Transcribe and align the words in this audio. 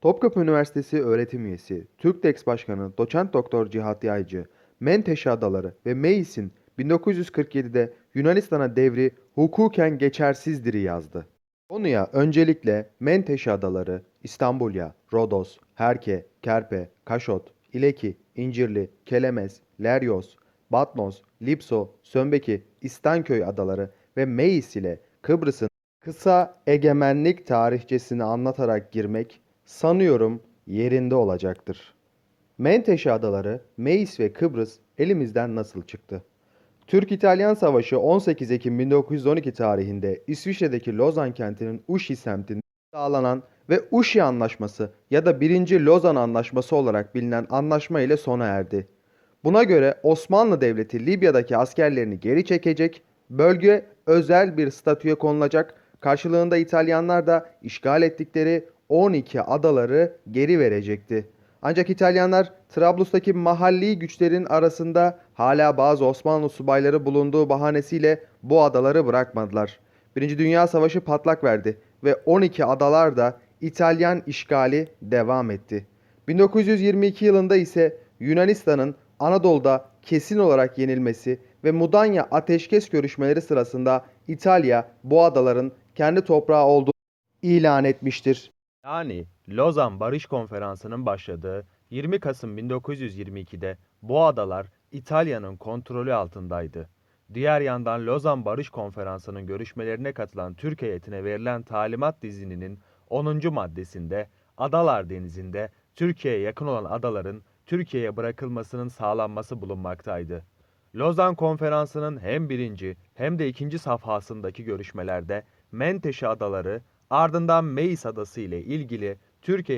Topkapı 0.00 0.40
Üniversitesi 0.40 1.02
öğretim 1.02 1.46
üyesi, 1.46 1.86
TÜRKTEX 1.98 2.46
Başkanı 2.46 2.92
Doçent 2.98 3.32
Doktor 3.32 3.70
Cihat 3.70 4.04
Yaycı, 4.04 4.46
Menteşe 4.80 5.30
Adaları 5.30 5.74
ve 5.86 5.94
Meis'in 5.94 6.52
1947'de 6.78 7.92
Yunanistan'a 8.14 8.76
devri 8.76 9.10
hukuken 9.34 9.98
geçersizdir'i 9.98 10.78
yazdı. 10.78 11.26
Konuya 11.68 12.08
öncelikle 12.12 12.90
Menteşe 13.00 13.52
Adaları, 13.52 14.02
İstanbulya, 14.22 14.94
Rodos, 15.12 15.58
Herke, 15.74 16.26
Kerpe, 16.42 16.90
Kaşot, 17.04 17.52
İleki, 17.72 18.16
İncirli, 18.36 18.90
Kelemez, 19.06 19.60
Leryos, 19.82 20.36
Batnos, 20.70 21.22
Lipso, 21.42 21.94
Sömbeki, 22.02 22.64
İstanköy 22.82 23.44
adaları 23.44 23.90
ve 24.16 24.26
Meis 24.26 24.76
ile 24.76 25.00
Kıbrıs'ın 25.22 25.68
kısa 26.00 26.60
egemenlik 26.66 27.46
tarihçesini 27.46 28.24
anlatarak 28.24 28.92
girmek 28.92 29.40
sanıyorum 29.68 30.40
yerinde 30.66 31.14
olacaktır. 31.14 31.94
Menteşe 32.58 33.12
adaları, 33.12 33.60
Meis 33.76 34.20
ve 34.20 34.32
Kıbrıs 34.32 34.78
elimizden 34.98 35.56
nasıl 35.56 35.82
çıktı? 35.82 36.22
Türk-İtalyan 36.86 37.54
Savaşı 37.54 38.00
18 38.00 38.50
Ekim 38.50 38.78
1912 38.78 39.52
tarihinde 39.52 40.22
İsviçre'deki 40.26 40.96
Lozan 40.96 41.32
kentinin 41.32 41.82
Uşi 41.88 42.16
semtinde 42.16 42.60
sağlanan 42.94 43.42
ve 43.70 43.80
Uşi 43.90 44.22
Anlaşması 44.22 44.90
ya 45.10 45.26
da 45.26 45.40
1. 45.40 45.80
Lozan 45.80 46.16
Anlaşması 46.16 46.76
olarak 46.76 47.14
bilinen 47.14 47.46
anlaşma 47.50 48.00
ile 48.00 48.16
sona 48.16 48.46
erdi. 48.46 48.86
Buna 49.44 49.62
göre 49.62 49.94
Osmanlı 50.02 50.60
Devleti 50.60 51.06
Libya'daki 51.06 51.56
askerlerini 51.56 52.20
geri 52.20 52.44
çekecek, 52.44 53.02
bölge 53.30 53.86
özel 54.06 54.56
bir 54.56 54.70
statüye 54.70 55.14
konulacak, 55.14 55.74
karşılığında 56.00 56.56
İtalyanlar 56.56 57.26
da 57.26 57.50
işgal 57.62 58.02
ettikleri 58.02 58.64
12 58.88 59.42
adaları 59.42 60.16
geri 60.30 60.58
verecekti. 60.58 61.26
Ancak 61.62 61.90
İtalyanlar 61.90 62.52
Trablus'taki 62.68 63.32
mahalli 63.32 63.98
güçlerin 63.98 64.44
arasında 64.44 65.18
hala 65.34 65.76
bazı 65.76 66.04
Osmanlı 66.04 66.48
subayları 66.48 67.06
bulunduğu 67.06 67.48
bahanesiyle 67.48 68.24
bu 68.42 68.62
adaları 68.62 69.06
bırakmadılar. 69.06 69.80
Birinci 70.16 70.38
Dünya 70.38 70.66
Savaşı 70.66 71.00
patlak 71.00 71.44
verdi 71.44 71.78
ve 72.04 72.14
12 72.14 72.64
adalar 72.64 73.16
da 73.16 73.38
İtalyan 73.60 74.22
işgali 74.26 74.88
devam 75.02 75.50
etti. 75.50 75.86
1922 76.28 77.24
yılında 77.24 77.56
ise 77.56 77.96
Yunanistan'ın 78.20 78.94
Anadolu'da 79.18 79.84
kesin 80.02 80.38
olarak 80.38 80.78
yenilmesi 80.78 81.38
ve 81.64 81.72
Mudanya 81.72 82.28
ateşkes 82.30 82.88
görüşmeleri 82.88 83.40
sırasında 83.40 84.04
İtalya 84.28 84.88
bu 85.04 85.24
adaların 85.24 85.72
kendi 85.94 86.20
toprağı 86.20 86.64
olduğunu 86.64 86.92
ilan 87.42 87.84
etmiştir. 87.84 88.52
Yani 88.84 89.26
Lozan 89.48 90.00
Barış 90.00 90.26
Konferansı'nın 90.26 91.06
başladığı 91.06 91.66
20 91.90 92.20
Kasım 92.20 92.58
1922'de 92.58 93.78
bu 94.02 94.24
adalar 94.24 94.66
İtalya'nın 94.92 95.56
kontrolü 95.56 96.14
altındaydı. 96.14 96.88
Diğer 97.34 97.60
yandan 97.60 98.06
Lozan 98.06 98.44
Barış 98.44 98.70
Konferansı'nın 98.70 99.46
görüşmelerine 99.46 100.12
katılan 100.12 100.54
Türk 100.54 100.82
heyetine 100.82 101.24
verilen 101.24 101.62
talimat 101.62 102.22
dizininin 102.22 102.78
10. 103.10 103.54
maddesinde 103.54 104.28
Adalar 104.56 105.10
Denizi'nde 105.10 105.70
Türkiye'ye 105.96 106.40
yakın 106.40 106.66
olan 106.66 106.84
adaların 106.84 107.42
Türkiye'ye 107.66 108.16
bırakılmasının 108.16 108.88
sağlanması 108.88 109.60
bulunmaktaydı. 109.60 110.44
Lozan 110.94 111.34
Konferansı'nın 111.34 112.20
hem 112.20 112.48
birinci 112.48 112.96
hem 113.14 113.38
de 113.38 113.48
ikinci 113.48 113.78
safhasındaki 113.78 114.64
görüşmelerde 114.64 115.44
Menteşe 115.72 116.28
Adaları 116.28 116.82
ardından 117.10 117.64
Meis 117.64 118.06
Adası 118.06 118.40
ile 118.40 118.62
ilgili 118.62 119.18
Türk 119.42 119.70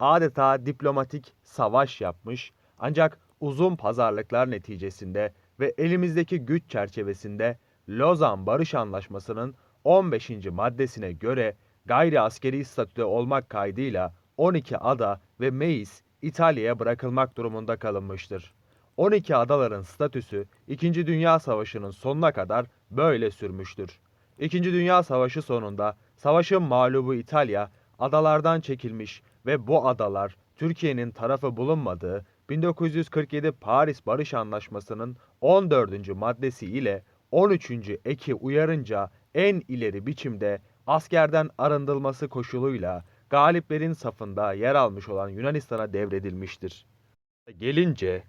adeta 0.00 0.66
diplomatik 0.66 1.34
savaş 1.42 2.00
yapmış 2.00 2.52
ancak 2.78 3.18
uzun 3.40 3.76
pazarlıklar 3.76 4.50
neticesinde 4.50 5.32
ve 5.60 5.74
elimizdeki 5.78 6.38
güç 6.38 6.70
çerçevesinde 6.70 7.58
Lozan 7.88 8.46
Barış 8.46 8.74
Anlaşması'nın 8.74 9.54
15. 9.84 10.30
maddesine 10.46 11.12
göre 11.12 11.56
gayri 11.86 12.20
askeri 12.20 12.64
statüde 12.64 13.04
olmak 13.04 13.50
kaydıyla 13.50 14.14
12 14.36 14.78
ada 14.78 15.20
ve 15.40 15.50
Meis 15.50 16.02
İtalya'ya 16.22 16.78
bırakılmak 16.78 17.36
durumunda 17.36 17.76
kalınmıştır. 17.76 18.54
12 18.96 19.36
adaların 19.36 19.82
statüsü 19.82 20.46
2. 20.68 21.06
Dünya 21.06 21.38
Savaşı'nın 21.38 21.90
sonuna 21.90 22.32
kadar 22.32 22.66
böyle 22.90 23.30
sürmüştür. 23.30 24.00
2. 24.38 24.64
Dünya 24.64 25.02
Savaşı 25.02 25.42
sonunda 25.42 25.96
savaşın 26.16 26.62
mağlubu 26.62 27.14
İtalya 27.14 27.70
adalardan 27.98 28.60
çekilmiş 28.60 29.22
ve 29.46 29.66
bu 29.66 29.88
adalar 29.88 30.36
Türkiye'nin 30.56 31.10
tarafı 31.10 31.56
bulunmadığı 31.56 32.26
1947 32.50 33.52
Paris 33.52 34.06
Barış 34.06 34.34
Anlaşması'nın 34.34 35.16
14. 35.40 36.08
maddesi 36.08 36.66
ile 36.66 37.02
13. 37.30 37.70
eki 38.04 38.34
uyarınca 38.34 39.10
en 39.34 39.62
ileri 39.68 40.06
biçimde 40.06 40.60
askerden 40.86 41.50
arındırılması 41.58 42.28
koşuluyla 42.28 43.04
galiplerin 43.30 43.92
safında 43.92 44.52
yer 44.52 44.74
almış 44.74 45.08
olan 45.08 45.28
Yunanistan'a 45.28 45.92
devredilmiştir. 45.92 46.86
Gelince 47.58 48.22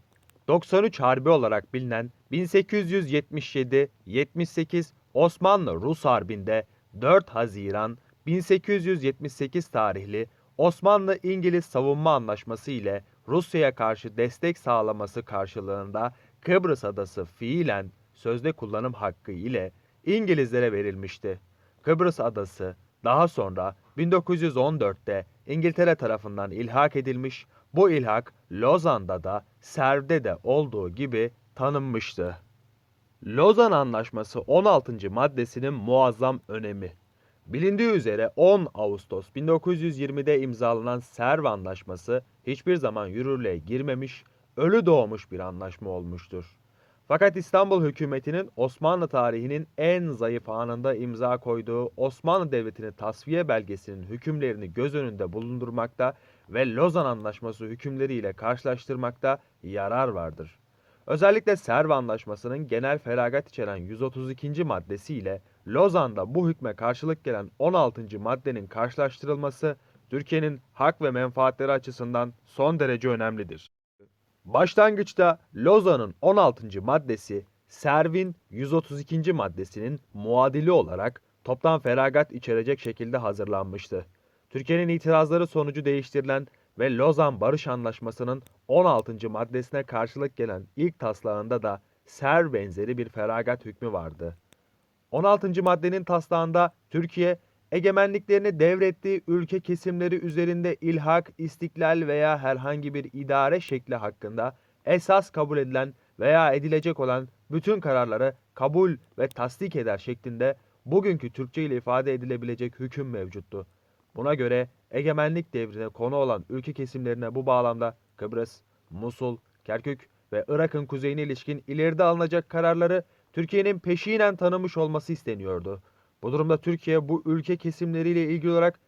93 0.48 1.00
Harbi 1.00 1.30
olarak 1.30 1.74
bilinen 1.74 2.12
1877-78 2.32 4.92
Osmanlı-Rus 5.14 6.06
Harbi'nde 6.06 6.66
4 7.02 7.30
Haziran 7.30 7.98
1878 8.26 9.68
tarihli 9.68 10.28
Osmanlı-İngiliz 10.58 11.66
Savunma 11.66 12.16
Anlaşması 12.16 12.72
ile 12.72 13.04
Rusya'ya 13.28 13.76
karşı 13.76 14.18
destek 14.18 14.58
sağlaması 14.58 15.26
karşılığında 15.26 16.14
Kıbrıs 16.42 16.84
adası 16.84 17.26
fiilen 17.26 17.92
sözde 18.14 18.52
kullanım 18.52 18.94
hakkı 18.94 19.32
ile 19.32 19.72
İngilizlere 20.06 20.72
verilmişti. 20.72 21.40
Kıbrıs 21.82 22.20
adası 22.20 22.76
daha 23.04 23.28
sonra 23.28 23.76
1914'te 23.98 25.26
İngiltere 25.48 25.96
tarafından 25.96 26.52
ilhak 26.52 26.96
edilmiş, 26.96 27.46
bu 27.74 27.90
ilhak 27.90 28.34
Lozan'da 28.52 29.24
da 29.24 29.46
Serv'de 29.62 30.24
de 30.24 30.38
olduğu 30.44 30.90
gibi 30.90 31.32
tanınmıştı. 31.56 32.38
Lozan 33.28 33.72
Anlaşması 33.72 34.40
16. 34.40 35.12
maddesinin 35.12 35.74
muazzam 35.74 36.40
önemi. 36.48 36.92
Bilindiği 37.46 37.90
üzere 37.90 38.30
10 38.36 38.68
Ağustos 38.74 39.30
1920'de 39.30 40.42
imzalanan 40.42 41.00
Serv 41.00 41.44
Anlaşması 41.44 42.24
hiçbir 42.48 42.76
zaman 42.76 43.08
yürürlüğe 43.08 43.58
girmemiş, 43.58 44.24
ölü 44.58 44.86
doğmuş 44.86 45.32
bir 45.32 45.40
anlaşma 45.40 45.90
olmuştur. 45.90 46.58
Fakat 47.08 47.38
İstanbul 47.38 47.84
hükümetinin 47.84 48.50
Osmanlı 48.56 49.08
tarihinin 49.08 49.68
en 49.78 50.12
zayıf 50.12 50.50
anında 50.50 50.96
imza 50.96 51.38
koyduğu 51.38 51.92
Osmanlı 51.98 52.52
Devleti'nin 52.52 52.92
tasfiye 52.92 53.48
belgesinin 53.48 54.04
hükümlerini 54.04 54.74
göz 54.74 54.96
önünde 54.96 55.34
bulundurmakta 55.34 56.14
ve 56.50 56.76
Lozan 56.76 57.06
Anlaşması 57.06 57.66
hükümleriyle 57.66 58.34
karşılaştırmakta 58.34 59.38
yarar 59.64 60.08
vardır. 60.08 60.60
Özellikle 61.08 61.56
Serv 61.56 61.90
Anlaşması'nın 61.90 62.68
genel 62.68 63.00
feragat 63.00 63.50
içeren 63.50 63.76
132. 63.76 64.64
maddesi 64.64 65.16
ile 65.16 65.42
Lozan'da 65.68 66.36
bu 66.36 66.50
hükme 66.50 66.74
karşılık 66.74 67.24
gelen 67.24 67.52
16. 67.60 68.20
maddenin 68.20 68.68
karşılaştırılması 68.68 69.78
Türkiye'nin 70.10 70.62
hak 70.74 71.02
ve 71.02 71.12
menfaatleri 71.12 71.72
açısından 71.72 72.34
son 72.46 72.80
derece 72.80 73.10
önemlidir. 73.10 73.72
Başlangıçta 74.46 75.40
Lozan'ın 75.56 76.16
16. 76.22 76.82
maddesi 76.82 77.46
Servin 77.68 78.36
132. 78.50 79.34
maddesinin 79.34 80.00
muadili 80.14 80.72
olarak 80.72 81.22
toptan 81.44 81.80
feragat 81.80 82.32
içerecek 82.32 82.80
şekilde 82.80 83.18
hazırlanmıştı. 83.18 84.06
Türkiye'nin 84.50 84.88
itirazları 84.88 85.48
sonucu 85.48 85.86
değiştirilen 85.86 86.48
ve 86.80 86.98
Lozan 86.98 87.42
Barış 87.42 87.68
Anlaşması'nın 87.68 88.44
16. 88.68 89.30
maddesine 89.30 89.84
karşılık 89.84 90.36
gelen 90.38 90.64
ilk 90.76 91.00
taslağında 91.00 91.64
da 91.64 91.82
Serv 92.06 92.54
benzeri 92.54 92.98
bir 92.98 93.10
feragat 93.10 93.66
hükmü 93.66 93.92
vardı. 93.92 94.38
16. 95.12 95.64
maddenin 95.64 96.04
taslağında 96.04 96.74
Türkiye, 96.90 97.40
egemenliklerini 97.72 98.60
devrettiği 98.60 99.22
ülke 99.28 99.60
kesimleri 99.60 100.16
üzerinde 100.16 100.76
ilhak, 100.82 101.32
istiklal 101.38 102.08
veya 102.08 102.40
herhangi 102.40 102.94
bir 102.94 103.10
idare 103.14 103.60
şekli 103.60 103.96
hakkında 103.96 104.56
esas 104.86 105.30
kabul 105.30 105.58
edilen 105.58 105.94
veya 106.20 106.54
edilecek 106.54 107.00
olan 107.00 107.28
bütün 107.52 107.80
kararları 107.80 108.36
kabul 108.54 108.98
ve 109.20 109.28
tasdik 109.28 109.76
eder 109.76 109.98
şeklinde 109.98 110.56
bugünkü 110.86 111.30
Türkçe 111.30 111.64
ile 111.64 111.78
ifade 111.78 112.14
edilebilecek 112.14 112.80
hüküm 112.80 113.10
mevcuttu. 113.10 113.68
Buna 114.16 114.34
göre 114.34 114.70
egemenlik 114.92 115.54
devrine 115.54 115.90
konu 115.90 116.16
olan 116.16 116.46
ülke 116.50 116.74
kesimlerine 116.74 117.36
bu 117.36 117.46
bağlamda 117.46 117.98
Kıbrıs, 118.16 118.62
Musul, 118.90 119.38
Kerkük 119.66 120.10
ve 120.34 120.46
Irak'ın 120.48 120.86
kuzeyine 120.86 121.22
ilişkin 121.22 121.64
ileride 121.68 122.04
alınacak 122.04 122.50
kararları 122.50 123.04
Türkiye'nin 123.34 123.80
peşinen 123.80 124.36
tanımış 124.36 124.78
olması 124.78 125.14
isteniyordu. 125.14 125.82
Bu 126.24 126.32
durumda 126.32 126.58
Türkiye 126.58 127.10
bu 127.10 127.24
ülke 127.26 127.58
kesimleriyle 127.58 128.24
ilgili 128.24 128.52
olarak 128.52 128.80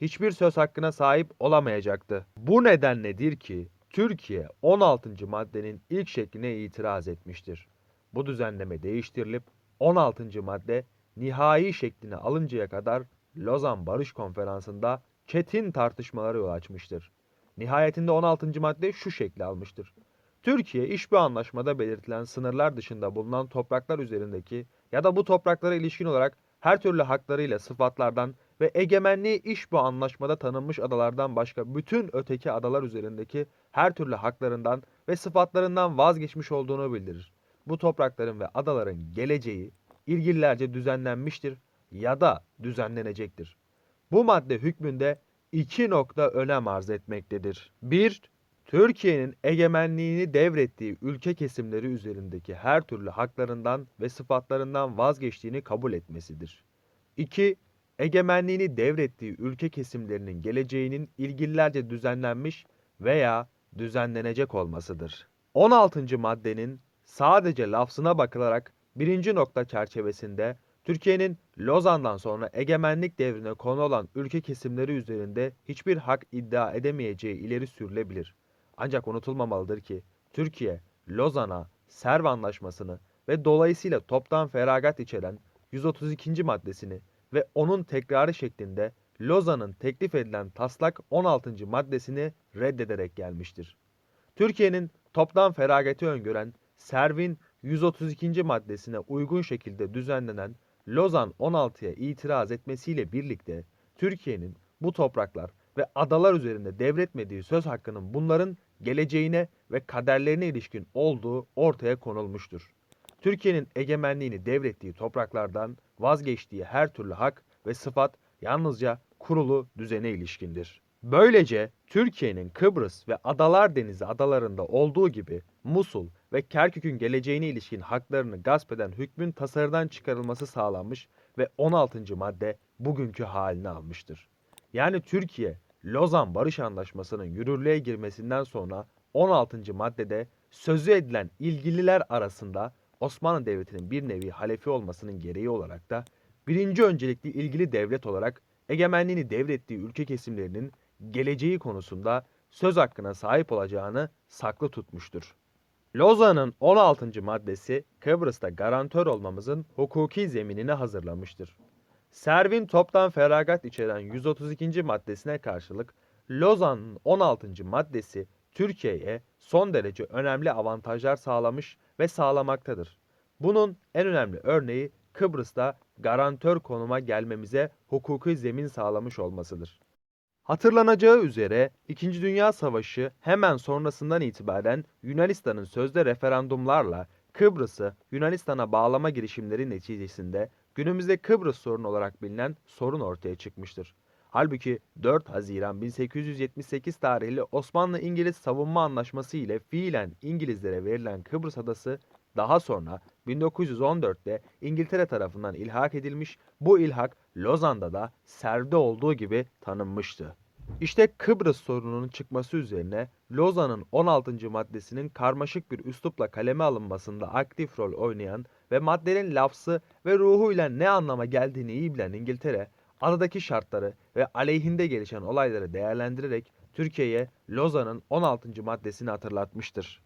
hiçbir 0.00 0.30
söz 0.30 0.56
hakkına 0.56 0.92
sahip 0.92 1.30
olamayacaktı. 1.40 2.26
Bu 2.36 2.64
nedenledir 2.64 3.36
ki 3.36 3.68
Türkiye 3.90 4.48
16. 4.62 5.26
maddenin 5.26 5.82
ilk 5.90 6.08
şekline 6.08 6.56
itiraz 6.56 7.08
etmiştir. 7.08 7.68
Bu 8.14 8.26
düzenleme 8.26 8.82
değiştirilip 8.82 9.42
16. 9.80 10.42
madde 10.42 10.84
nihai 11.16 11.72
şeklini 11.72 12.16
alıncaya 12.16 12.68
kadar 12.68 13.02
Lozan 13.36 13.86
Barış 13.86 14.12
Konferansı'nda 14.12 15.02
çetin 15.26 15.72
tartışmalara 15.72 16.38
yol 16.38 16.48
açmıştır. 16.48 17.12
Nihayetinde 17.58 18.10
16. 18.10 18.60
madde 18.60 18.92
şu 18.92 19.10
şekli 19.10 19.44
almıştır. 19.44 19.94
Türkiye 20.42 20.86
hiçbir 20.86 21.16
anlaşmada 21.16 21.78
belirtilen 21.78 22.24
sınırlar 22.24 22.76
dışında 22.76 23.14
bulunan 23.14 23.46
topraklar 23.46 23.98
üzerindeki 23.98 24.66
ya 24.92 25.04
da 25.04 25.16
bu 25.16 25.24
topraklara 25.24 25.74
ilişkin 25.74 26.04
olarak 26.04 26.36
her 26.60 26.80
türlü 26.80 27.02
haklarıyla 27.02 27.58
sıfatlardan 27.58 28.34
ve 28.60 28.70
egemenliği 28.74 29.42
iş 29.42 29.72
bu 29.72 29.78
anlaşmada 29.78 30.36
tanınmış 30.36 30.78
adalardan 30.78 31.36
başka 31.36 31.74
bütün 31.74 32.10
öteki 32.12 32.52
adalar 32.52 32.82
üzerindeki 32.82 33.46
her 33.72 33.94
türlü 33.94 34.14
haklarından 34.14 34.82
ve 35.08 35.16
sıfatlarından 35.16 35.98
vazgeçmiş 35.98 36.52
olduğunu 36.52 36.92
bildirir. 36.92 37.32
Bu 37.66 37.78
toprakların 37.78 38.40
ve 38.40 38.46
adaların 38.54 39.14
geleceği 39.14 39.72
ilgililerce 40.06 40.74
düzenlenmiştir 40.74 41.58
ya 41.92 42.20
da 42.20 42.44
düzenlenecektir. 42.62 43.56
Bu 44.12 44.24
madde 44.24 44.58
hükmünde 44.58 45.20
iki 45.52 45.90
nokta 45.90 46.28
önem 46.28 46.68
arz 46.68 46.90
etmektedir. 46.90 47.72
1. 47.82 48.22
Türkiye'nin 48.66 49.34
egemenliğini 49.44 50.34
devrettiği 50.34 50.98
ülke 51.02 51.34
kesimleri 51.34 51.86
üzerindeki 51.86 52.54
her 52.54 52.80
türlü 52.80 53.10
haklarından 53.10 53.86
ve 54.00 54.08
sıfatlarından 54.08 54.98
vazgeçtiğini 54.98 55.62
kabul 55.62 55.92
etmesidir. 55.92 56.64
2. 57.16 57.56
Egemenliğini 57.98 58.76
devrettiği 58.76 59.36
ülke 59.38 59.68
kesimlerinin 59.68 60.42
geleceğinin 60.42 61.10
ilgililerce 61.18 61.90
düzenlenmiş 61.90 62.66
veya 63.00 63.48
düzenlenecek 63.78 64.54
olmasıdır. 64.54 65.28
16. 65.54 66.18
maddenin 66.18 66.80
sadece 67.04 67.70
lafzına 67.70 68.18
bakılarak 68.18 68.74
birinci 68.96 69.34
nokta 69.34 69.64
çerçevesinde 69.64 70.56
Türkiye'nin 70.84 71.38
Lozan'dan 71.58 72.16
sonra 72.16 72.50
egemenlik 72.52 73.18
devrine 73.18 73.54
konu 73.54 73.80
olan 73.80 74.08
ülke 74.14 74.40
kesimleri 74.40 74.92
üzerinde 74.92 75.52
hiçbir 75.68 75.96
hak 75.96 76.26
iddia 76.32 76.72
edemeyeceği 76.72 77.36
ileri 77.36 77.66
sürülebilir. 77.66 78.34
Ancak 78.76 79.08
unutulmamalıdır 79.08 79.80
ki 79.80 80.02
Türkiye, 80.32 80.80
Lozan'a, 81.08 81.70
Serv 81.88 82.24
Anlaşması'nı 82.24 83.00
ve 83.28 83.44
dolayısıyla 83.44 84.00
toptan 84.00 84.48
feragat 84.48 85.00
içeren 85.00 85.38
132. 85.72 86.42
maddesini 86.42 87.00
ve 87.32 87.46
onun 87.54 87.82
tekrarı 87.82 88.34
şeklinde 88.34 88.92
Lozan'ın 89.20 89.72
teklif 89.72 90.14
edilen 90.14 90.50
taslak 90.50 91.00
16. 91.10 91.66
maddesini 91.66 92.32
reddederek 92.56 93.16
gelmiştir. 93.16 93.76
Türkiye'nin 94.36 94.90
toptan 95.12 95.52
feragati 95.52 96.06
öngören 96.06 96.54
Servin 96.76 97.38
132. 97.62 98.42
maddesine 98.42 98.98
uygun 98.98 99.42
şekilde 99.42 99.94
düzenlenen 99.94 100.54
Lozan 100.90 101.34
16'ya 101.40 101.92
itiraz 101.92 102.52
etmesiyle 102.52 103.12
birlikte 103.12 103.64
Türkiye'nin 103.96 104.56
bu 104.80 104.92
topraklar 104.92 105.50
ve 105.78 105.86
adalar 105.94 106.34
üzerinde 106.34 106.78
devretmediği 106.78 107.42
söz 107.42 107.66
hakkının 107.66 108.14
bunların 108.14 108.56
geleceğine 108.82 109.48
ve 109.70 109.80
kaderlerine 109.80 110.46
ilişkin 110.46 110.86
olduğu 110.94 111.46
ortaya 111.56 111.96
konulmuştur. 111.96 112.70
Türkiye'nin 113.20 113.68
egemenliğini 113.76 114.46
devrettiği 114.46 114.92
topraklardan 114.92 115.76
vazgeçtiği 115.98 116.64
her 116.64 116.92
türlü 116.92 117.12
hak 117.12 117.44
ve 117.66 117.74
sıfat 117.74 118.14
yalnızca 118.40 119.00
kurulu 119.18 119.68
düzene 119.78 120.10
ilişkindir. 120.10 120.82
Böylece 121.02 121.70
Türkiye'nin 121.86 122.48
Kıbrıs 122.48 123.08
ve 123.08 123.18
Adalar 123.24 123.76
Denizi 123.76 124.06
adalarında 124.06 124.64
olduğu 124.64 125.08
gibi 125.08 125.42
Musul 125.64 126.08
ve 126.32 126.42
Kerkük'ün 126.42 126.98
geleceğine 126.98 127.48
ilişkin 127.48 127.80
haklarını 127.80 128.42
gasp 128.42 128.72
eden 128.72 128.92
hükmün 128.92 129.32
tasarıdan 129.32 129.88
çıkarılması 129.88 130.46
sağlanmış 130.46 131.08
ve 131.38 131.48
16. 131.58 132.16
madde 132.16 132.56
bugünkü 132.78 133.24
halini 133.24 133.68
almıştır. 133.68 134.28
Yani 134.72 135.00
Türkiye, 135.00 135.58
Lozan 135.84 136.34
Barış 136.34 136.58
Anlaşması'nın 136.58 137.24
yürürlüğe 137.24 137.78
girmesinden 137.78 138.44
sonra 138.44 138.86
16. 139.14 139.74
maddede 139.74 140.28
sözü 140.50 140.90
edilen 140.90 141.30
ilgililer 141.38 142.02
arasında 142.08 142.74
Osmanlı 143.00 143.46
Devleti'nin 143.46 143.90
bir 143.90 144.08
nevi 144.08 144.30
halefi 144.30 144.70
olmasının 144.70 145.20
gereği 145.20 145.50
olarak 145.50 145.90
da 145.90 146.04
birinci 146.48 146.84
öncelikli 146.84 147.30
ilgili 147.30 147.72
devlet 147.72 148.06
olarak 148.06 148.42
egemenliğini 148.68 149.30
devrettiği 149.30 149.80
ülke 149.80 150.04
kesimlerinin 150.04 150.72
geleceği 151.10 151.58
konusunda 151.58 152.26
söz 152.50 152.76
hakkına 152.76 153.14
sahip 153.14 153.52
olacağını 153.52 154.08
saklı 154.28 154.68
tutmuştur. 154.68 155.34
Lozan'ın 155.96 156.54
16. 156.60 157.22
maddesi 157.22 157.84
Kıbrıs'ta 158.00 158.48
garantör 158.48 159.06
olmamızın 159.06 159.66
hukuki 159.76 160.28
zeminini 160.28 160.72
hazırlamıştır. 160.72 161.56
Servin 162.10 162.66
toptan 162.66 163.10
feragat 163.10 163.64
içeren 163.64 163.98
132. 163.98 164.82
maddesine 164.82 165.38
karşılık 165.38 165.94
Lozan'ın 166.30 166.98
16. 167.04 167.64
maddesi 167.64 168.26
Türkiye'ye 168.52 169.22
son 169.38 169.74
derece 169.74 170.04
önemli 170.04 170.52
avantajlar 170.52 171.16
sağlamış 171.16 171.78
ve 172.00 172.08
sağlamaktadır. 172.08 172.98
Bunun 173.40 173.76
en 173.94 174.06
önemli 174.06 174.40
örneği 174.42 174.92
Kıbrıs'ta 175.12 175.78
garantör 175.98 176.60
konuma 176.60 177.00
gelmemize 177.00 177.70
hukuki 177.88 178.36
zemin 178.36 178.66
sağlamış 178.66 179.18
olmasıdır. 179.18 179.80
Hatırlanacağı 180.42 181.22
üzere 181.22 181.70
2. 181.88 182.22
Dünya 182.22 182.52
Savaşı 182.52 183.12
hemen 183.20 183.56
sonrasından 183.56 184.20
itibaren 184.20 184.84
Yunanistan'ın 185.02 185.64
sözde 185.64 186.04
referandumlarla 186.04 187.06
Kıbrıs'ı 187.32 187.96
Yunanistan'a 188.12 188.72
bağlama 188.72 189.10
girişimleri 189.10 189.70
neticesinde 189.70 190.50
günümüzde 190.74 191.16
Kıbrıs 191.16 191.58
sorunu 191.58 191.88
olarak 191.88 192.22
bilinen 192.22 192.56
sorun 192.66 193.00
ortaya 193.00 193.36
çıkmıştır. 193.36 193.94
Halbuki 194.30 194.78
4 195.02 195.28
Haziran 195.28 195.80
1878 195.80 196.96
tarihli 196.96 197.42
Osmanlı-İngiliz 197.42 198.36
Savunma 198.36 198.84
Anlaşması 198.84 199.36
ile 199.36 199.58
fiilen 199.58 200.12
İngilizlere 200.22 200.84
verilen 200.84 201.22
Kıbrıs 201.22 201.58
adası 201.58 201.98
daha 202.36 202.60
sonra 202.60 203.00
1914'te 203.26 204.42
İngiltere 204.60 205.06
tarafından 205.06 205.54
ilhak 205.54 205.94
edilmiş, 205.94 206.38
bu 206.60 206.78
ilhak 206.78 207.16
Lozan'da 207.36 207.92
da 207.92 208.12
Serv'de 208.24 208.76
olduğu 208.76 209.14
gibi 209.14 209.46
tanınmıştı. 209.60 210.36
İşte 210.80 211.06
Kıbrıs 211.18 211.56
sorununun 211.56 212.08
çıkması 212.08 212.56
üzerine 212.56 213.08
Lozan'ın 213.32 213.84
16. 213.92 214.50
maddesinin 214.50 215.08
karmaşık 215.08 215.72
bir 215.72 215.84
üslupla 215.84 216.30
kaleme 216.30 216.64
alınmasında 216.64 217.34
aktif 217.34 217.78
rol 217.78 217.92
oynayan 217.92 218.44
ve 218.72 218.78
maddenin 218.78 219.34
lafzı 219.34 219.80
ve 220.06 220.18
ruhuyla 220.18 220.68
ne 220.68 220.88
anlama 220.88 221.24
geldiğini 221.24 221.72
iyi 221.72 221.94
bilen 221.94 222.12
İngiltere, 222.12 222.68
adadaki 223.00 223.40
şartları 223.40 223.94
ve 224.16 224.26
aleyhinde 224.26 224.86
gelişen 224.86 225.22
olayları 225.22 225.72
değerlendirerek 225.72 226.52
Türkiye'ye 226.74 227.30
Lozan'ın 227.50 228.02
16. 228.10 228.62
maddesini 228.62 229.10
hatırlatmıştır. 229.10 230.02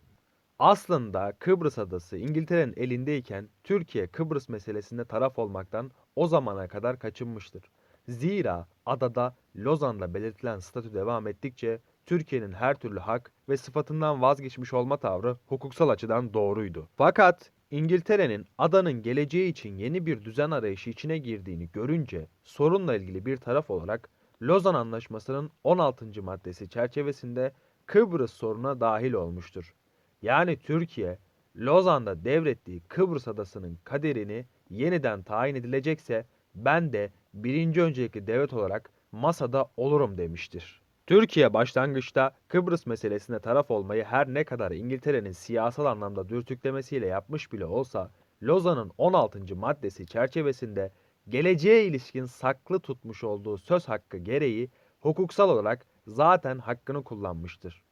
Aslında 0.58 1.32
Kıbrıs 1.38 1.78
adası 1.78 2.16
İngiltere'nin 2.16 2.74
elindeyken 2.76 3.48
Türkiye 3.64 4.06
Kıbrıs 4.06 4.48
meselesinde 4.48 5.04
taraf 5.04 5.38
olmaktan 5.38 5.90
o 6.16 6.26
zamana 6.26 6.68
kadar 6.68 6.98
kaçınmıştır. 6.98 7.70
Zira 8.08 8.66
adada 8.86 9.36
Lozan'da 9.56 10.14
belirtilen 10.14 10.58
statü 10.58 10.94
devam 10.94 11.26
ettikçe 11.26 11.80
Türkiye'nin 12.06 12.52
her 12.52 12.74
türlü 12.74 12.98
hak 12.98 13.32
ve 13.48 13.56
sıfatından 13.56 14.22
vazgeçmiş 14.22 14.72
olma 14.72 14.96
tavrı 14.96 15.36
hukuksal 15.46 15.88
açıdan 15.88 16.34
doğruydu. 16.34 16.88
Fakat 16.96 17.50
İngiltere'nin 17.70 18.46
adanın 18.58 19.02
geleceği 19.02 19.50
için 19.50 19.76
yeni 19.76 20.06
bir 20.06 20.24
düzen 20.24 20.50
arayışı 20.50 20.90
içine 20.90 21.18
girdiğini 21.18 21.70
görünce 21.72 22.28
sorunla 22.44 22.96
ilgili 22.96 23.26
bir 23.26 23.36
taraf 23.36 23.70
olarak 23.70 24.08
Lozan 24.42 24.74
Anlaşması'nın 24.74 25.50
16. 25.64 26.22
maddesi 26.22 26.68
çerçevesinde 26.68 27.52
Kıbrıs 27.86 28.32
soruna 28.32 28.80
dahil 28.80 29.12
olmuştur. 29.12 29.74
Yani 30.24 30.56
Türkiye, 30.56 31.18
Lozan'da 31.56 32.24
devrettiği 32.24 32.80
Kıbrıs 32.80 33.28
adasının 33.28 33.78
kaderini 33.84 34.46
yeniden 34.70 35.22
tayin 35.22 35.54
edilecekse 35.54 36.26
ben 36.54 36.92
de 36.92 37.12
birinci 37.34 37.82
öncelikli 37.82 38.26
devlet 38.26 38.52
olarak 38.52 38.90
masada 39.12 39.70
olurum 39.76 40.18
demiştir. 40.18 40.82
Türkiye 41.06 41.54
başlangıçta 41.54 42.32
Kıbrıs 42.48 42.86
meselesine 42.86 43.38
taraf 43.38 43.70
olmayı 43.70 44.04
her 44.04 44.34
ne 44.34 44.44
kadar 44.44 44.72
İngiltere'nin 44.72 45.32
siyasal 45.32 45.84
anlamda 45.84 46.28
dürtüklemesiyle 46.28 47.06
yapmış 47.06 47.52
bile 47.52 47.66
olsa, 47.66 48.10
Lozan'ın 48.42 48.92
16. 48.98 49.56
maddesi 49.56 50.06
çerçevesinde 50.06 50.92
geleceğe 51.28 51.84
ilişkin 51.84 52.24
saklı 52.24 52.80
tutmuş 52.80 53.24
olduğu 53.24 53.58
söz 53.58 53.88
hakkı 53.88 54.16
gereği 54.16 54.70
hukuksal 55.00 55.48
olarak 55.50 55.86
zaten 56.06 56.58
hakkını 56.58 57.04
kullanmıştır. 57.04 57.82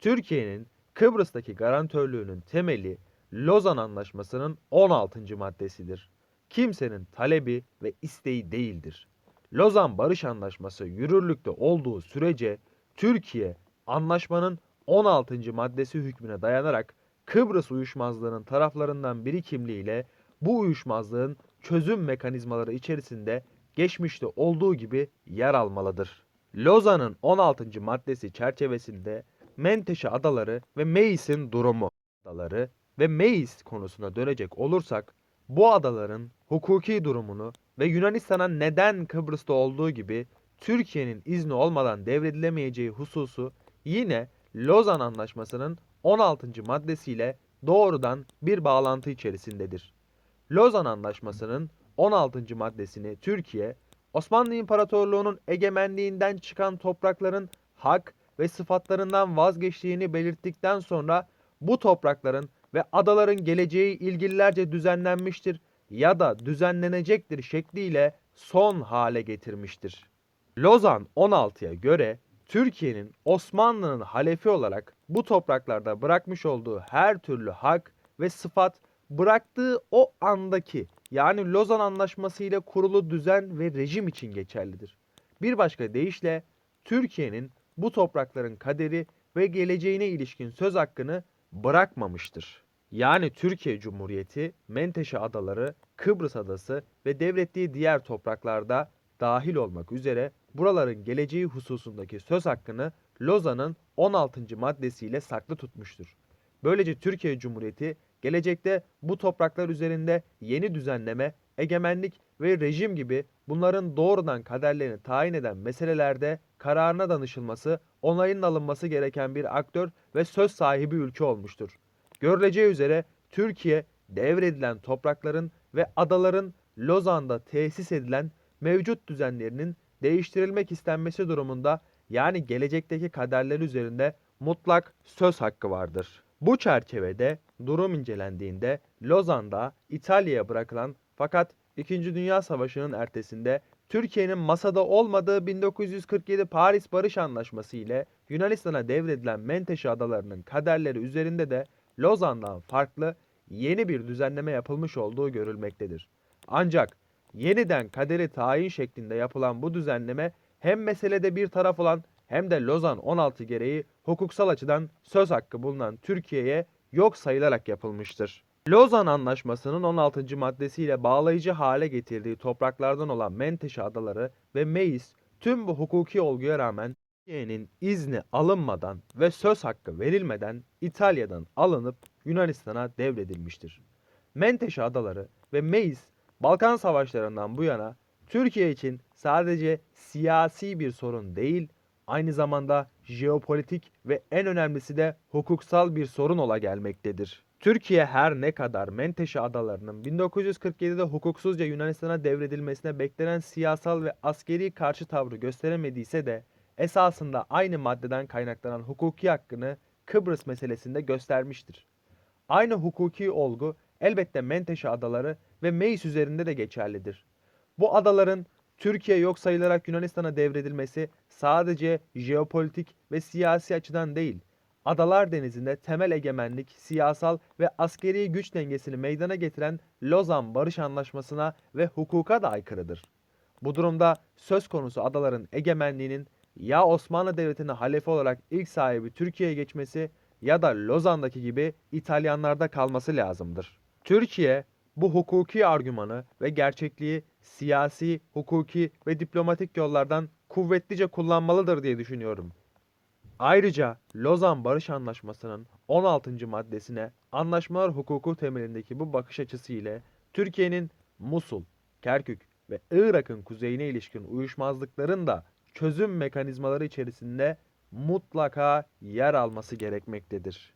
Türkiye'nin 0.00 0.66
Kıbrıs'taki 0.94 1.54
garantörlüğünün 1.54 2.40
temeli 2.40 2.98
Lozan 3.32 3.76
Anlaşması'nın 3.76 4.58
16. 4.70 5.36
maddesidir. 5.36 6.10
Kimsenin 6.50 7.04
talebi 7.04 7.64
ve 7.82 7.92
isteği 8.02 8.52
değildir. 8.52 9.08
Lozan 9.52 9.98
Barış 9.98 10.24
Anlaşması 10.24 10.84
yürürlükte 10.84 11.50
olduğu 11.50 12.00
sürece 12.00 12.58
Türkiye 12.96 13.56
anlaşmanın 13.86 14.58
16. 14.86 15.52
maddesi 15.52 15.98
hükmüne 15.98 16.42
dayanarak 16.42 16.94
Kıbrıs 17.26 17.70
uyuşmazlığının 17.70 18.42
taraflarından 18.42 19.24
biri 19.24 19.42
kimliğiyle 19.42 20.06
bu 20.42 20.58
uyuşmazlığın 20.58 21.36
çözüm 21.62 22.04
mekanizmaları 22.04 22.72
içerisinde 22.72 23.44
geçmişte 23.74 24.26
olduğu 24.26 24.74
gibi 24.74 25.08
yer 25.26 25.54
almalıdır. 25.54 26.22
Lozan'ın 26.54 27.16
16. 27.22 27.80
maddesi 27.80 28.32
çerçevesinde 28.32 29.22
Menteşe 29.56 30.08
Adaları 30.08 30.60
ve 30.76 30.84
Meis'in 30.84 31.52
durumu 31.52 31.90
adaları 32.24 32.70
ve 32.98 33.08
Meis 33.08 33.62
konusuna 33.62 34.16
dönecek 34.16 34.58
olursak 34.58 35.14
bu 35.48 35.72
adaların 35.72 36.30
hukuki 36.46 37.04
durumunu 37.04 37.52
ve 37.78 37.86
Yunanistan'a 37.86 38.48
neden 38.48 39.06
Kıbrıs'ta 39.06 39.52
olduğu 39.52 39.90
gibi 39.90 40.26
Türkiye'nin 40.58 41.22
izni 41.24 41.52
olmadan 41.52 42.06
devredilemeyeceği 42.06 42.90
hususu 42.90 43.52
yine 43.84 44.28
Lozan 44.56 45.00
Anlaşması'nın 45.00 45.78
16. 46.02 46.62
maddesiyle 46.66 47.38
doğrudan 47.66 48.26
bir 48.42 48.64
bağlantı 48.64 49.10
içerisindedir. 49.10 49.94
Lozan 50.52 50.84
Anlaşması'nın 50.84 51.70
16. 51.96 52.56
maddesini 52.56 53.16
Türkiye, 53.16 53.76
Osmanlı 54.12 54.54
İmparatorluğu'nun 54.54 55.40
egemenliğinden 55.48 56.36
çıkan 56.36 56.76
toprakların 56.76 57.50
hak 57.74 58.14
ve 58.40 58.48
sıfatlarından 58.48 59.36
vazgeçtiğini 59.36 60.12
belirttikten 60.12 60.80
sonra 60.80 61.28
bu 61.60 61.78
toprakların 61.78 62.48
ve 62.74 62.84
adaların 62.92 63.44
geleceği 63.44 63.98
ilgililerce 63.98 64.72
düzenlenmiştir 64.72 65.60
ya 65.90 66.20
da 66.20 66.38
düzenlenecektir 66.38 67.42
şekliyle 67.42 68.14
son 68.34 68.80
hale 68.80 69.22
getirmiştir. 69.22 70.06
Lozan 70.58 71.06
16'ya 71.16 71.74
göre 71.74 72.18
Türkiye'nin 72.46 73.12
Osmanlı'nın 73.24 74.00
halefi 74.00 74.48
olarak 74.48 74.94
bu 75.08 75.24
topraklarda 75.24 76.02
bırakmış 76.02 76.46
olduğu 76.46 76.80
her 76.80 77.18
türlü 77.18 77.50
hak 77.50 77.92
ve 78.20 78.30
sıfat 78.30 78.76
bıraktığı 79.10 79.78
o 79.90 80.12
andaki 80.20 80.86
yani 81.10 81.52
Lozan 81.52 81.80
Anlaşması 81.80 82.44
ile 82.44 82.60
kurulu 82.60 83.10
düzen 83.10 83.58
ve 83.58 83.74
rejim 83.74 84.08
için 84.08 84.34
geçerlidir. 84.34 84.96
Bir 85.42 85.58
başka 85.58 85.94
deyişle 85.94 86.42
Türkiye'nin 86.84 87.50
bu 87.82 87.92
toprakların 87.92 88.56
kaderi 88.56 89.06
ve 89.36 89.46
geleceğine 89.46 90.08
ilişkin 90.08 90.50
söz 90.50 90.74
hakkını 90.74 91.24
bırakmamıştır. 91.52 92.64
Yani 92.90 93.30
Türkiye 93.30 93.80
Cumhuriyeti, 93.80 94.52
Menteşe 94.68 95.18
Adaları, 95.18 95.74
Kıbrıs 95.96 96.36
Adası 96.36 96.84
ve 97.06 97.20
devrettiği 97.20 97.74
diğer 97.74 98.04
topraklarda 98.04 98.90
dahil 99.20 99.54
olmak 99.54 99.92
üzere 99.92 100.32
buraların 100.54 101.04
geleceği 101.04 101.44
hususundaki 101.44 102.20
söz 102.20 102.46
hakkını 102.46 102.92
Lozan'ın 103.22 103.76
16. 103.96 104.56
maddesiyle 104.56 105.20
saklı 105.20 105.56
tutmuştur. 105.56 106.16
Böylece 106.64 106.94
Türkiye 106.94 107.38
Cumhuriyeti 107.38 107.96
gelecekte 108.22 108.82
bu 109.02 109.18
topraklar 109.18 109.68
üzerinde 109.68 110.22
yeni 110.40 110.74
düzenleme, 110.74 111.34
egemenlik 111.58 112.20
ve 112.40 112.60
rejim 112.60 112.96
gibi 112.96 113.24
bunların 113.48 113.96
doğrudan 113.96 114.42
kaderlerini 114.42 115.02
tayin 115.02 115.34
eden 115.34 115.56
meselelerde 115.56 116.38
kararına 116.58 117.08
danışılması, 117.08 117.80
onayının 118.02 118.42
alınması 118.42 118.86
gereken 118.86 119.34
bir 119.34 119.58
aktör 119.58 119.90
ve 120.14 120.24
söz 120.24 120.52
sahibi 120.52 120.94
ülke 120.96 121.24
olmuştur. 121.24 121.78
Görüleceği 122.20 122.70
üzere 122.70 123.04
Türkiye 123.30 123.84
devredilen 124.08 124.78
toprakların 124.78 125.52
ve 125.74 125.86
adaların 125.96 126.54
Lozan'da 126.78 127.38
tesis 127.38 127.92
edilen 127.92 128.30
mevcut 128.60 129.08
düzenlerinin 129.08 129.76
değiştirilmek 130.02 130.72
istenmesi 130.72 131.28
durumunda 131.28 131.80
yani 132.10 132.46
gelecekteki 132.46 133.08
kaderler 133.10 133.60
üzerinde 133.60 134.16
mutlak 134.40 134.94
söz 135.04 135.40
hakkı 135.40 135.70
vardır. 135.70 136.22
Bu 136.40 136.56
çerçevede 136.56 137.38
durum 137.66 137.94
incelendiğinde 137.94 138.80
Lozan'da 139.02 139.72
İtalya'ya 139.88 140.48
bırakılan 140.48 140.96
fakat 141.16 141.52
2. 141.76 142.14
Dünya 142.14 142.42
Savaşı'nın 142.42 142.92
ertesinde 142.92 143.60
Türkiye'nin 143.88 144.38
masada 144.38 144.86
olmadığı 144.86 145.46
1947 145.46 146.44
Paris 146.44 146.92
Barış 146.92 147.18
Anlaşması 147.18 147.76
ile 147.76 148.04
Yunanistan'a 148.28 148.88
devredilen 148.88 149.40
Menteşe 149.40 149.90
adalarının 149.90 150.42
kaderleri 150.42 150.98
üzerinde 150.98 151.50
de 151.50 151.64
Lozan'dan 151.98 152.60
farklı 152.60 153.14
yeni 153.50 153.88
bir 153.88 154.08
düzenleme 154.08 154.52
yapılmış 154.52 154.96
olduğu 154.96 155.32
görülmektedir. 155.32 156.08
Ancak 156.48 156.96
yeniden 157.34 157.88
kaderi 157.88 158.28
tayin 158.28 158.68
şeklinde 158.68 159.14
yapılan 159.14 159.62
bu 159.62 159.74
düzenleme 159.74 160.32
hem 160.60 160.82
meselede 160.82 161.36
bir 161.36 161.48
taraf 161.48 161.80
olan 161.80 162.04
hem 162.30 162.50
de 162.50 162.60
Lozan 162.60 162.98
16 162.98 163.44
gereği 163.44 163.84
hukuksal 164.02 164.48
açıdan 164.48 164.90
söz 165.02 165.30
hakkı 165.30 165.62
bulunan 165.62 165.96
Türkiye'ye 165.96 166.66
yok 166.92 167.16
sayılarak 167.16 167.68
yapılmıştır. 167.68 168.44
Lozan 168.68 169.06
Anlaşması'nın 169.06 169.82
16. 169.82 170.36
maddesiyle 170.36 171.02
bağlayıcı 171.02 171.50
hale 171.50 171.88
getirdiği 171.88 172.36
topraklardan 172.36 173.08
olan 173.08 173.32
Menteşe 173.32 173.82
Adaları 173.82 174.30
ve 174.54 174.64
Meis 174.64 175.12
tüm 175.40 175.66
bu 175.66 175.74
hukuki 175.74 176.20
olguya 176.20 176.58
rağmen 176.58 176.96
Türkiye'nin 177.24 177.70
izni 177.80 178.22
alınmadan 178.32 179.02
ve 179.16 179.30
söz 179.30 179.64
hakkı 179.64 180.00
verilmeden 180.00 180.64
İtalya'dan 180.80 181.46
alınıp 181.56 181.96
Yunanistan'a 182.24 182.90
devredilmiştir. 182.98 183.80
Menteşe 184.34 184.82
Adaları 184.82 185.28
ve 185.52 185.60
Meis 185.60 186.00
Balkan 186.40 186.76
Savaşları'ndan 186.76 187.56
bu 187.56 187.64
yana 187.64 187.96
Türkiye 188.26 188.70
için 188.70 189.00
sadece 189.14 189.80
siyasi 189.92 190.80
bir 190.80 190.90
sorun 190.90 191.36
değil, 191.36 191.68
aynı 192.10 192.32
zamanda 192.32 192.90
jeopolitik 193.04 193.92
ve 194.06 194.22
en 194.30 194.46
önemlisi 194.46 194.96
de 194.96 195.16
hukuksal 195.28 195.96
bir 195.96 196.06
sorun 196.06 196.38
ola 196.38 196.58
gelmektedir. 196.58 197.44
Türkiye 197.60 198.04
her 198.04 198.34
ne 198.34 198.52
kadar 198.52 198.88
Menteşe 198.88 199.40
adalarının 199.40 200.04
1947'de 200.04 201.02
hukuksuzca 201.02 201.64
Yunanistan'a 201.64 202.24
devredilmesine 202.24 202.98
beklenen 202.98 203.40
siyasal 203.40 204.02
ve 204.02 204.12
askeri 204.22 204.70
karşı 204.70 205.06
tavrı 205.06 205.36
gösteremediyse 205.36 206.26
de 206.26 206.44
esasında 206.78 207.46
aynı 207.50 207.78
maddeden 207.78 208.26
kaynaklanan 208.26 208.80
hukuki 208.80 209.30
hakkını 209.30 209.76
Kıbrıs 210.06 210.46
meselesinde 210.46 211.00
göstermiştir. 211.00 211.86
Aynı 212.48 212.74
hukuki 212.74 213.30
olgu 213.30 213.76
elbette 214.00 214.40
Menteşe 214.40 214.88
adaları 214.88 215.36
ve 215.62 215.70
Meis 215.70 216.04
üzerinde 216.04 216.46
de 216.46 216.52
geçerlidir. 216.52 217.24
Bu 217.78 217.96
adaların 217.96 218.46
Türkiye 218.80 219.18
yok 219.18 219.38
sayılarak 219.38 219.88
Yunanistan'a 219.88 220.36
devredilmesi 220.36 221.08
sadece 221.28 222.00
jeopolitik 222.14 222.96
ve 223.12 223.20
siyasi 223.20 223.74
açıdan 223.74 224.16
değil, 224.16 224.40
Adalar 224.84 225.32
Denizi'nde 225.32 225.76
temel 225.76 226.10
egemenlik, 226.10 226.70
siyasal 226.70 227.38
ve 227.60 227.68
askeri 227.78 228.32
güç 228.32 228.54
dengesini 228.54 228.96
meydana 228.96 229.34
getiren 229.34 229.80
Lozan 230.02 230.54
Barış 230.54 230.78
Anlaşması'na 230.78 231.54
ve 231.74 231.86
hukuka 231.86 232.42
da 232.42 232.50
aykırıdır. 232.50 233.02
Bu 233.62 233.74
durumda 233.74 234.16
söz 234.36 234.68
konusu 234.68 235.04
adaların 235.04 235.48
egemenliğinin 235.52 236.26
ya 236.56 236.84
Osmanlı 236.84 237.36
Devleti'nin 237.36 237.68
halefi 237.68 238.10
olarak 238.10 238.38
ilk 238.50 238.68
sahibi 238.68 239.10
Türkiye'ye 239.10 239.54
geçmesi 239.54 240.10
ya 240.42 240.62
da 240.62 240.68
Lozan'daki 240.68 241.42
gibi 241.42 241.74
İtalyanlarda 241.92 242.68
kalması 242.68 243.16
lazımdır. 243.16 243.78
Türkiye 244.04 244.64
bu 244.96 245.14
hukuki 245.14 245.66
argümanı 245.66 246.24
ve 246.40 246.50
gerçekliği 246.50 247.24
siyasi, 247.42 248.20
hukuki 248.32 248.90
ve 249.06 249.20
diplomatik 249.20 249.76
yollardan 249.76 250.28
kuvvetlice 250.48 251.06
kullanmalıdır 251.06 251.82
diye 251.82 251.98
düşünüyorum. 251.98 252.52
Ayrıca 253.38 253.98
Lozan 254.16 254.64
Barış 254.64 254.90
Anlaşması'nın 254.90 255.66
16. 255.88 256.48
maddesine 256.48 257.12
anlaşmalar 257.32 257.90
hukuku 257.90 258.36
temelindeki 258.36 258.98
bu 258.98 259.12
bakış 259.12 259.40
açısı 259.40 259.72
ile 259.72 260.02
Türkiye'nin 260.32 260.90
Musul, 261.18 261.62
Kerkük 262.02 262.40
ve 262.70 262.78
Irak'ın 262.90 263.42
kuzeyine 263.42 263.88
ilişkin 263.88 264.24
uyuşmazlıkların 264.24 265.26
da 265.26 265.44
çözüm 265.74 266.16
mekanizmaları 266.16 266.84
içerisinde 266.84 267.56
mutlaka 267.90 268.84
yer 269.00 269.34
alması 269.34 269.76
gerekmektedir. 269.76 270.72